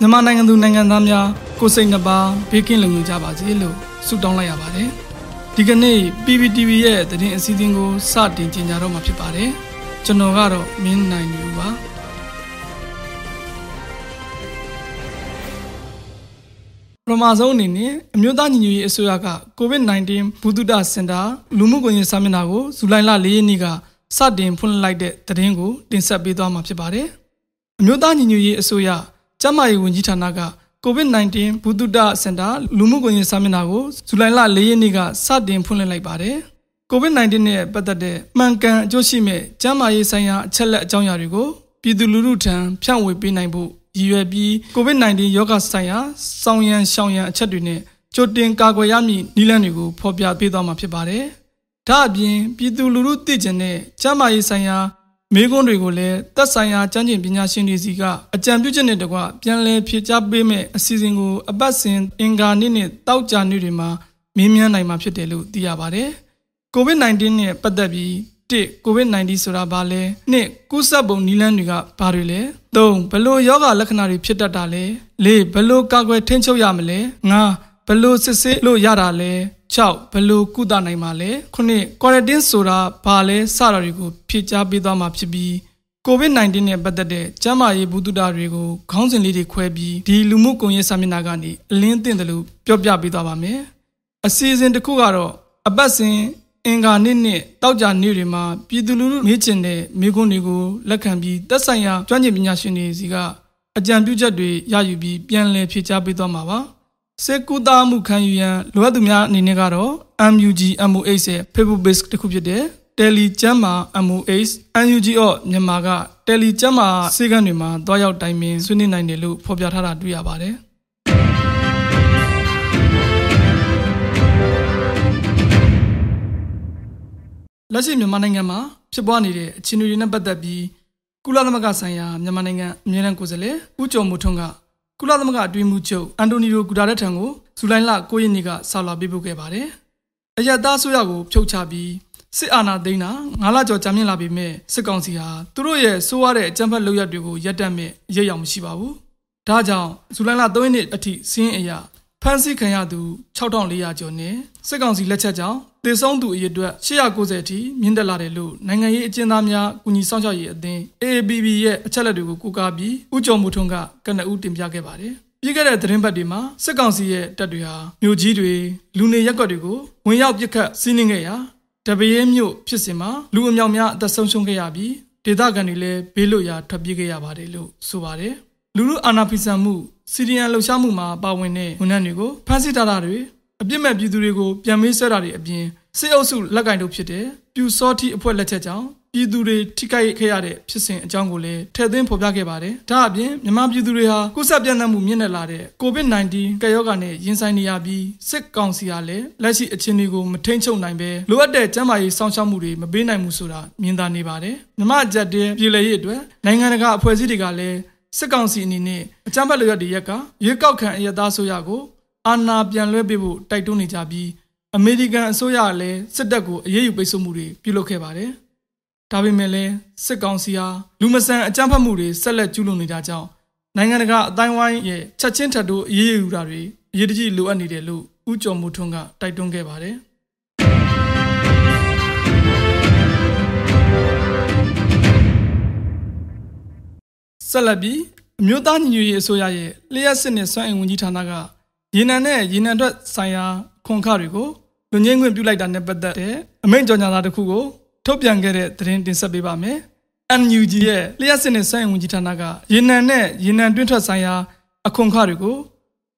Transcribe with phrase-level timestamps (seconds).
[0.00, 1.26] မြန်မာနိုင်ငံသူနိုင်ငံသားများ
[1.60, 2.18] ကိုစိတ်နှပါ
[2.50, 3.74] ဘေးကင်းလုံခြုံကြပါစေလို့
[4.06, 4.88] ဆုတောင်းလိုက်ရပါတယ်
[5.54, 9.50] ဒီကနေ့ PPTV ရဲ့သတင်းအစီအစဉ်ကိုစတင်ကြင်ကြတော့မှာဖြစ်ပါတယ်
[10.04, 11.68] ကျွန်တော်ကတော့မင်းနိုင်နေပါ
[17.04, 20.10] ပထမဆုံးအနေနဲ့အမျိုးသားညီညွတ်ရေးအစိုးရက COVID-19
[20.42, 21.20] ဘူတုဒစင်တာ
[21.58, 23.66] လူမှုကွန်ရက်စာမျက်နှာကိုဇူလိုင်လ၄ရက်နေ့က
[24.16, 27.06] စတင်ဖွင့်လှစ်လိုက်တဲ့သတင်းကိုတင်ဆက်ပေးသွားမှာဖြစ်ပါတယ်။
[27.80, 28.90] အမျိုးသားညီညွတ်ရေးအစိုးရ
[29.40, 30.40] ကျန်းမာရေးဝန်ကြီးဌာနက
[30.84, 32.48] COVID-19 ဘူတုဒစင်တာ
[32.78, 36.36] လူမှုကွန်ရက်စာမျက်နှာကိုဇူလိုင်လ၄ရက်နေ့ကစတင်ဖွင့်လှစ်လိုက်ပါတယ်။
[36.90, 41.48] COVID-19 နဲ့ပတ်သက်တဲ့မှန်ကန်အကျိုးရှိမဲ့ကျန်းမာရေးဆိုင်ရာအချက်လက်အကြောင်းအရာတွေကို
[41.82, 45.98] ပြည်သူလူထုထံဖြန့်ဝေပေးနိုင်ဖို့ရည်ရွယ်ပြီး COVID-19 ရောဂါဆိုင်ရာ
[46.42, 47.80] စောင်းရန်ရှောင်ရန်အချက်တွေနဲ့
[48.14, 51.24] ကြိုတင်ကာကွယ်ရမည့်နည်းလမ်းတွေကိုဖော်ပြပေးသွားမှာဖြစ်ပါတယ်။
[51.88, 54.78] ဒါအပြင်ပြည်သူလူထုသိကျင်တဲ့ကျန်းမာရေးဆိုင်ရာ
[55.34, 58.02] မေးခွန်းတွေကိုလည်းသက်ဆိုင်ရာကျန်းကျင်ပညာရှင်တွေစီက
[58.34, 63.88] အကြံပြုချက်နဲ့တကွပြန်လည်ဖြေကြားပေးမဲ့အစီအစဉ်ကိုအပတ်စဉ်အင်္ဂါနေ့နဲ့တောက်ကြနေ့တွေမှာ
[64.36, 66.08] မင်းမြန်းနိုင်မှာဖြစ်တယ်လို့သိရပါတယ်။
[66.74, 68.12] COVID-19 နဲ့ပတ်သက်ပြီး
[68.50, 72.40] 1 COVID-19 ဆိုတာဘာလဲ2ကူးစက်ပုံနည်းလမ်းတွေကဘာတွေလဲ
[72.76, 74.84] 3ဘလို့ယောဂလက္ခဏာတွေဖြစ်တတ်တာလဲ
[75.24, 76.98] 4ဘလို့ကာကွယ်ထိန်းချုပ်ရမလဲ
[77.42, 79.32] 5ဘလို့စစ်ဆေးလို့ရတာလဲ
[79.74, 81.30] 6ဘလို့ကုသနိုင်မှာလဲ
[81.68, 85.52] 9 quarantine ဆိုတာဘာလဲစတာတွေကိုဖြည့်ချပေးသွားမှာဖြစ်ပြီး
[86.06, 93.58] COVID-19 နဲ့ပတ်သက်တဲ့ကျန်းမာရေးဘူးတုဒတွေကိုခေါင်းစဉ်လေးတွေခွဲပြီးဒီလူမှုကွန်ရက်စာမျက်နှာကနေအလင်းသင့်တယ်လို့ပြောပြပေးသွားပါမယ်။
[94.26, 95.32] အစီအစဉ်တစ်ခုကတော့
[95.68, 96.16] အပတ်စဉ်
[96.66, 103.14] အင်္ဂါနေ့နဲ့တောက်ကြနေ့တွေမှာပြည်သူလူထုမေးချင်တဲ့မေးခွန်းတွေကိုလက်ခံပြီးသက်ဆိုင်ရာကျွမ်းကျင်ပညာရှင်တွေစီက
[103.78, 106.58] အကြံပြုချက်တွေရယူပြီးပြန်လည်ဖြေကြားပေးသွားမှာပါ
[107.24, 109.92] စေကူတာမှုခံယူရန်လိုအပ်သူများအနေနဲ့ကတော့
[110.32, 112.62] MUG MOH ရဲ့ Facebook page တစ်ခုဖြစ်တဲ့
[112.98, 113.74] Tele ကျမ်းမာ
[114.06, 114.52] MOH
[114.86, 115.88] NUG အော့မြန်မာက
[116.26, 120.54] Tele ကျမ်းမာစေကန်းတွေမှာတွားရောက်တိုင်ပင်ဆွေးနွေးနိုင်တယ်လို့ဖော်ပြထားတာတွေ့ရပါတယ်
[127.72, 128.58] လက်ရှိမြန်မာနိုင်ငံမှာ
[128.92, 130.62] ဖြစ်ပွားနေတဲ့အခြေအနေတွေနဲ့ပတ်သက်ပြီး
[131.24, 134.42] ကုလသမဂ္ဂဆိုင်ရာမြန်မာနိုင်ငံအမြဲတမ်းကိုယ်စားလှယ်ဦးကျော်မိုးထွန်းက
[135.00, 139.66] ကုလသမဂ္ဂအတွင်းမှုချုပ်အန်တိုနီယိုဂူတာရက်ထံကိုဇူလိုင်လ9ရက်နေ့ကဆောက်လာပေးပို့ခဲ့ပါတယ်။
[140.38, 141.92] အယက်သားဆိုရကိုဖြုတ်ချပြီး
[142.38, 143.10] စစ်အာဏာသိမ်းတာ
[143.42, 148.92] 9လကျော်ကြာမြင့်လာပြီမဲ့စစ်ကောင်စီဟာသူတို့ရဲ့ဆိုးရတဲ့အကြမ်းဖက်လုပ်ရပ်တွေကိုရပ်တန့်မဲ့ရရအောင်မရှိပါဘူး။
[149.48, 151.78] ဒါကြောင့်ဇူလိုင်လ3ရက်နေ့အထိစင်းအရာ
[152.22, 153.00] ဖမ်းဆီးခံရသူ
[153.36, 154.34] 6400ကျော်နဲ့
[154.68, 163.74] စစ်ကောင်စီလက်ချက်ကြောင့်သေဆုံးသူအရေအတွက်890အထိမြင့်တက်လာတယ်လို့နိုင်ငံရေးအကျဉ်းသားများကုညီဆောင်ရှောက်ရေးအသင်း AABB ရဲ့အချက်အလက်တွေကိုကူကားပြီးဥကြုံမှုထွန်းက
[164.06, 165.12] ကနဦးတင်ပြခဲ့ပါတယ်။
[165.42, 168.54] ပြီးခဲ့တဲ့သတင်းပတ်တွေမှာစစ်ကောင်စီရဲ့တပ်တွေဟာမြို့ကြီးတွေ
[168.98, 171.34] လူနေရပ်ကွက်တွေကိုဝင်ရောက်ပစ်ခတ်စီးနင်းခဲ့ရာ
[171.86, 174.92] တပရဲမြို့ဖြစ်စဉ်မှာလူအမြောက်များအသက်ဆုံးရှုံးခဲ့ရပြီး
[175.24, 178.34] ဒေသခံတွေလည်းဘေးလွတ်ရာထွက်ပြေးခဲ့ရပါတယ်လို့ဆိုပါတယ်။
[178.76, 179.74] လူလူအာဏာဖီဆန်မှု
[180.12, 183.18] စီရီယန်လှုပ်ရှားမှုမှာပါဝင်တဲ့ဝန်ထမ်းတွေကိုဖမ်းဆီးထားတာတွေ
[183.62, 185.64] အပြစ်မဲ့ပြည်သူတွေကိုပြန်မေးဆွဲတာတွေအပြင်
[185.98, 187.24] စစ်အုပ်စုလက်ကင်တို့ဖြစ်တဲ့
[187.54, 207.78] ပြူစောတိအဖွဲ့လက်ချက်ကြောင့်ပြည်သူတွေထိခိုက်ခဲ့ရတဲ့ဖြစ်စဉ်အကြောင်းကိုလည်းထည့်သွင်းဖော်ပြခဲ့ပါတယ်။ဒါအပြင်မြန်မာပြည်သူတွေဟာကုသပြန့်နှံ့မှုမြင့်တက်လာတဲ့ COVID-19 ကပ်ရောဂါနဲ့ရင်ဆိုင်နေရပြီးစစ်ကောင်စီဟာလည်းလက်ရှိအခြေအနေကိုမထိန်ချုပ်နိုင်ပဲလိုအပ်တဲ့ကျန်းမာရေးစောင့်ရှောက်မှုတွေမပေးနိုင်ဘူးဆိုတာမြင်သာနေပါတယ်။မြမအကြက်တဲ့ပြည်လည်ရေးအတွက်နိုင်ငံတကာအဖွဲ့အစည်းတွေကလည်း
[208.16, 210.10] စစ်ကောင်စီအနေနဲ့အကြမ်းဖက်လျက်တွေရက်က
[210.44, 211.82] ရွေးကောက်ခံအရသားဆိုရကို
[212.26, 214.28] အာဏာပြန်လွှဲပေးဖို့တိုက်တွန်းနေကြပြီး
[214.76, 218.30] အမေရိကန်အစိုးရကလည်းစစ်တပ်ကိုအရေးယူပိတ်ဆို့မှုတွေပြုလုပ်ခဲ့ပါတယ်။
[219.12, 219.72] ဒါပေမဲ့လည်း
[220.04, 220.68] စစ်ကောင်စီဟာ
[221.00, 223.26] လူမဆန်အကြမ်းဖက်မှုတွေဆက်လက်ကျူးလွန်နေတာကြောင့်
[223.76, 226.60] နိုင်ငံတကာအတိုင်းဝိုင်းရဲ့ချက်ချင်းထပ်တိုးအရေးယူတာတွေ
[226.92, 229.96] အရေးတကြီးလိုအပ်နေတယ်လို့ဦးကျော်မိုးထွန်းကတိုက်တွန်းခဲ့ပါတယ်။
[237.50, 238.00] ဆက်လက်ပြီး
[238.40, 241.32] အမျိုးသားညီညွတ်ရေးအစိုးရရဲ့လျှက်စစ်နဲ့စွမ်းအင်ဝန်ကြီးဌာနက
[241.96, 243.44] ရေနံနဲ့ရေနံထွက်ဆိုင်ရာ
[243.86, 244.48] ခွန်ခတွေကို
[244.92, 247.64] လူငင်းခွင့်ပြုလိုက်တာနဲ့ပတ်သက်တဲ့အမိန့်ကြော်ညာစာတစ်ခုကို
[248.06, 249.78] ထုတ်ပြန်ခဲ့တဲ့သတင်းတင်ဆက်ပေးပါမယ်။
[250.40, 252.42] NUG ရဲ့လျှက်စစ်နဲ့စွမ်းအင်ဝန်ကြီးဌာနက
[252.72, 254.34] ရေနံနဲ့ရေနံတွင်းထွက်ဆိုင်ရာ
[254.86, 255.56] အခွန်ခတွေကို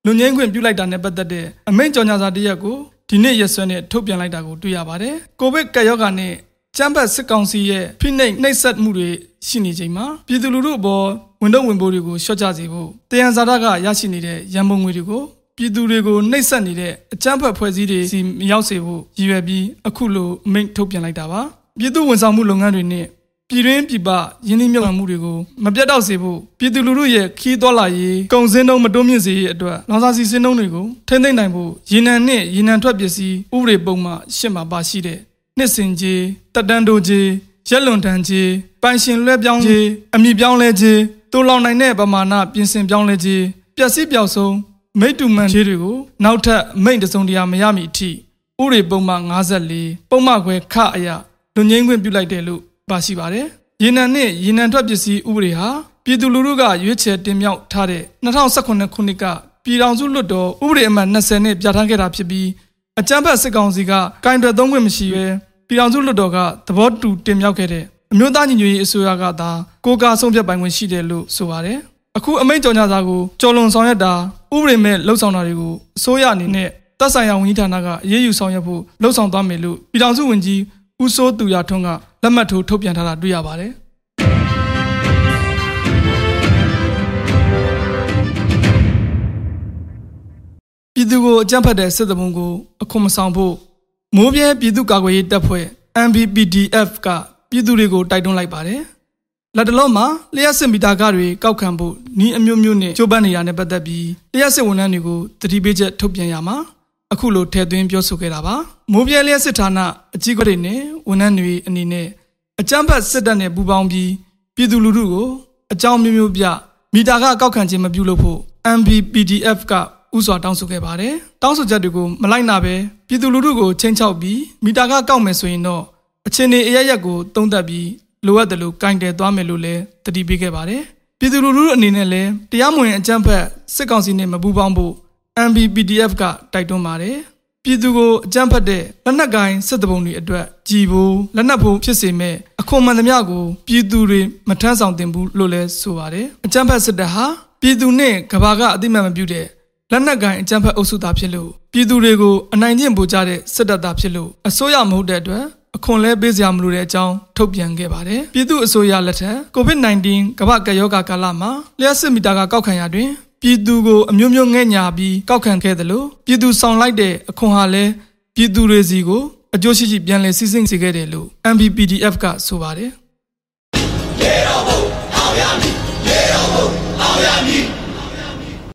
[0.07, 2.77] လူငင်းခွင့်ပြုလိုက်တာနဲ့ပတ်သက်တဲ့အမိန့်ကြော်ညာစာတစ်ရပ်ကို
[3.09, 6.33] ဒီနေ့ရက်စွဲနဲ့ထုတ်ပြန်လိုက်တာကိုတွေ့ရပါတယ်။ကိုဗစ်ကပ်ရောဂါနဲ့
[6.81, 9.09] ကျန်းဖတ်စစ်ကောင်စီရဲ့ဖိနှိပ်နှိပ်စက်မှုတွေ
[9.47, 11.07] ရှိနေချိန်မှာပြည်သူလူထုအပေါ်
[11.43, 15.23] ဝန်တော့ဝန်ပိုးတွေကိုရှော့ချစေဖို့တယံဇာတကရရှိနေတဲ့ရန်ပုံငွေတွေကို
[15.57, 21.41] ပြည်သူတွေကိုနှိပ်စက်နေတဲ့အကြမ်းဖက်ဖွဲ့စည်းတွေစီမရောက်စေဖို့ရည်ရွယ်ပြီးအခုလိုအမိန့်ထုတ်ပြန်လိုက်တာပါ
[21.79, 23.07] ပြည်သူဝန်ဆောင်မှုလုပ်ငန်းတွေနဲ့
[23.49, 24.09] ပြည်တွင်းပြည်ပ
[24.49, 35.19] ယင်းနှိမ့်မြုပ်နှံမှုတွေကိုမပြတ်တော့စေဖို့ပြည်သူလူထုရဲ့ခီးတော်လာရေးကုန်စင်းတုံးမတွန်းမြင့်စေရေးအတွက်လောင်စာစီစင်းတုံးတွေကိုထိမ့်သိမ့်နိုင်ဖို့ရေနံနဲ့ရေနံထွက်ပစ္စည်းဥပဒေပုံမှရှင်းမှာပါရှိတဲ့
[35.59, 36.23] နှစ်စင်ကြီး
[36.55, 37.29] တက်တန်းတိုကြီး
[37.69, 38.51] ရက်လွန်တန်ကြီး
[38.83, 41.01] ပိုင်ရှင်လွှဲပြောင်းကြီးအမိပြောင်းလဲကြီး
[41.33, 43.45] တူလောင်နိုင်တဲ့ပမာဏပြင်ဆင်ပြောင်းလဲခြင်း
[43.77, 44.55] ပျက်စီးပျောက်ဆုံး
[45.01, 48.11] မိတ္တူမန်ခြေတွေကိုနောက်ထပ်မိန့်တစုံတရာမရမီအထိ
[48.61, 49.23] ဥရေပုံမှန်
[49.67, 51.17] 54ပုံမှန်ခွဲခအရာ
[51.55, 53.47] လူငင်းခွင့်ပြုလိုက်တယ်လို့ပါရှိပါတယ်။
[53.83, 55.69] ရေနံနဲ့ရေနံထွက်ပစ္စည်းဥပဒေဟာ
[56.05, 58.73] ပြည်သူလူထုကရွေးချယ်တင်မြှောက်ထားတဲ့2018ခု
[59.07, 59.25] နှစ်က
[59.65, 62.49] ပြည်ထောင်စုလွှတ်တော်ဥပဒေအမှတ်20နဲ့ပြဋ္ဌာန်းခဲ့တာဖြစ်ပြီး
[63.01, 63.93] အကြမ်းဖက်စစ်ကောင်စီက
[64.25, 65.25] ကင်တွယ်သုံးခွင့်မရှိဘဲ
[65.69, 69.51] ပြည်ထောင်စုလွှတ်တော်ကသဘောတူတင်မြှောက်ခဲ့တဲ့အမျိုးသားညီညွတ်ရေးအစိုးရကသာ
[69.85, 71.79] ကိုကာဆုံးဖြတ်ပိုင်ခွင့်ရှိတယ်လို့ဆိုပါတယ်။
[72.17, 74.13] အခုအမိန့်ကြော်ညာစာကိုကြော်လွန်ဆောင်ရွက်တာ
[74.55, 76.69] ဥပဒေမဲ့လှုပ်ဆောင်တာတွေကိုအစိုးရအနေနဲ့
[77.01, 80.61] တပ်ဆိုင်ရာဝန်ကြီးဌာနကအရေးယူဆောင်ရွက်ဖို့လှုံ့ဆော်သွားမယ်လို့ပြည်ထောင်စုဝန်ကြီး
[81.03, 81.89] ဦးစိုးသူရထွန်းက
[82.23, 83.73] လက်မှတ်ထိုးထုတ်ပြန်ထားတာတွေ့ရပါတယ်။
[91.01, 92.53] ပြည်သူကိုအကြမ်းဖက်တဲ့စစ်တမုံကို
[92.83, 93.55] အခွန်မဆောင်ဖို့
[94.17, 95.65] မိုးပြဲပြည်သူ့ကာကွယ်ရေးတပ်ဖွဲ့
[96.07, 97.09] MBPDF က
[97.51, 98.81] ပြည်သူတွေကိုတိုက်တွန်းလိုက်ပါတယ်။
[99.57, 101.93] လက်တလုံးမှာလျှက်စစ်မီတာကားတွေကောက်ခံဖို့
[102.25, 106.57] ဤအမျိုးမျိုးနဲ့ကြိုးပမ်းနေရတဲ့ပတ်သက်ပြီးလျှက်စစ်ဝန်ထမ်းတွေကိုတတိပေးချက်ထုတ်ပြန်ရမှာ
[107.13, 108.55] အခုလိုထည့်သွင်းပြောဆိုခဲ့တာပါ။
[108.93, 109.79] မိုးပြဲလျှက်စစ်ဌာန
[110.15, 112.07] အကြီးအကဲတွေနဲ့ဝန်ထမ်းတွေအနေနဲ့
[112.61, 114.11] အကြမ်းဖက်စစ်တပ်နဲ့ပူးပေါင်းပြီး
[114.57, 115.29] ပြည်သူလူထုကို
[115.73, 116.45] အကြောင်းမျိုးမျိုးပြ
[116.95, 118.39] မီတာကကောက်ခံခြင်းမပြုလုပ်ဖို့
[118.79, 119.75] MBPDF က
[120.17, 122.75] ဥစွာတောင်းဆိုခဲ့ပါတယ်။တောင်းဆိုချက်တွေကိုမလိုက်နာပဲ
[123.09, 125.83] ပြည်သူလူထုကိုချင်းချောက်ပြီးမီတာကကောက်မယ်ဆိုရင်တော့
[126.27, 127.89] အခြေအနေအရရက်ကိုတုံးသက်ပြီး
[128.27, 130.83] လိုအပ်တယ်လို့ကင်တယ်သွားမယ်လို့လည်းတတိပေးခဲ့ပါတယ်။
[131.19, 134.95] ပြည်သူလူထုအနေနဲ့လည်းတရားမဝင်အကြမ်းဖက်စစ်ကောင်စီနဲ့မပူးပေါင်းဖို့
[135.49, 136.23] MBPDF က
[136.53, 137.17] တိုက်တွန်းပါတယ်။
[137.65, 147.27] ပြည်သူကိုအကြမ်းဖက်တဲ့လက်နက်ကိုင်စစ်တပုံတွေအတွက်ကြည်ဖို့လက်နက်ဖို့ဖြစ်စေမဲ့အခွန်မှန်သမျှကိုပြည်သူတွေမထမ်းဆောင်တင်ဘူးလို့လည်းဆိုပါတယ်။အကြမ်းဖက်စစ်တပ်ဟာ
[147.61, 149.47] ပြည်သူနဲ့ကဘာကအတိမတ်မပြုတဲ့
[149.93, 155.45] လက်နက်ကိုင်အကြမ်းဖက်အုပ်စုသားဖြစ်လို့ပြည်သူတွေကိုအနိုင်ကျင့်ပို့ကြတဲ့စစ်တပ်သားဖြစ်လို့အစိုးရမဟုတ်တဲ့အတွက်
[155.77, 160.09] အခွန်လဲပေးစရာမလိုတဲ့အကြောင်းထုတ်ပြန်ခဲ့ပါတယ်။ပြည်သူအစိုးရလက်ထက် COVID-19
[160.39, 161.51] ကမ္ဘာကပ်ရောဂါကာလမှာ
[161.81, 163.11] လျှက်စစ်မီတာကကောက်ခံရတွင်
[163.43, 167.85] ပြည်သူကိုအမျိုးမျိုးငဲ့ညာပြီးကောက်ခံခဲ့တယ်လို့ပြည်သူဆောင်လိုက်တဲ့အခွန်ဟာလဲ
[168.35, 169.23] ပြည်သူတွေစီကို
[169.55, 172.91] အကျိုးရှိရှိပြန်လည်စီစဉ်စေခဲ့တယ်လို့ MBPDF ကဆိုပါတယ်။
[174.23, 174.81] ရေတော်ဘုံ
[175.17, 175.75] အောင်ရမည်
[176.07, 176.67] ရေတော်ဘုံ
[177.01, 177.80] အောင်ရမည်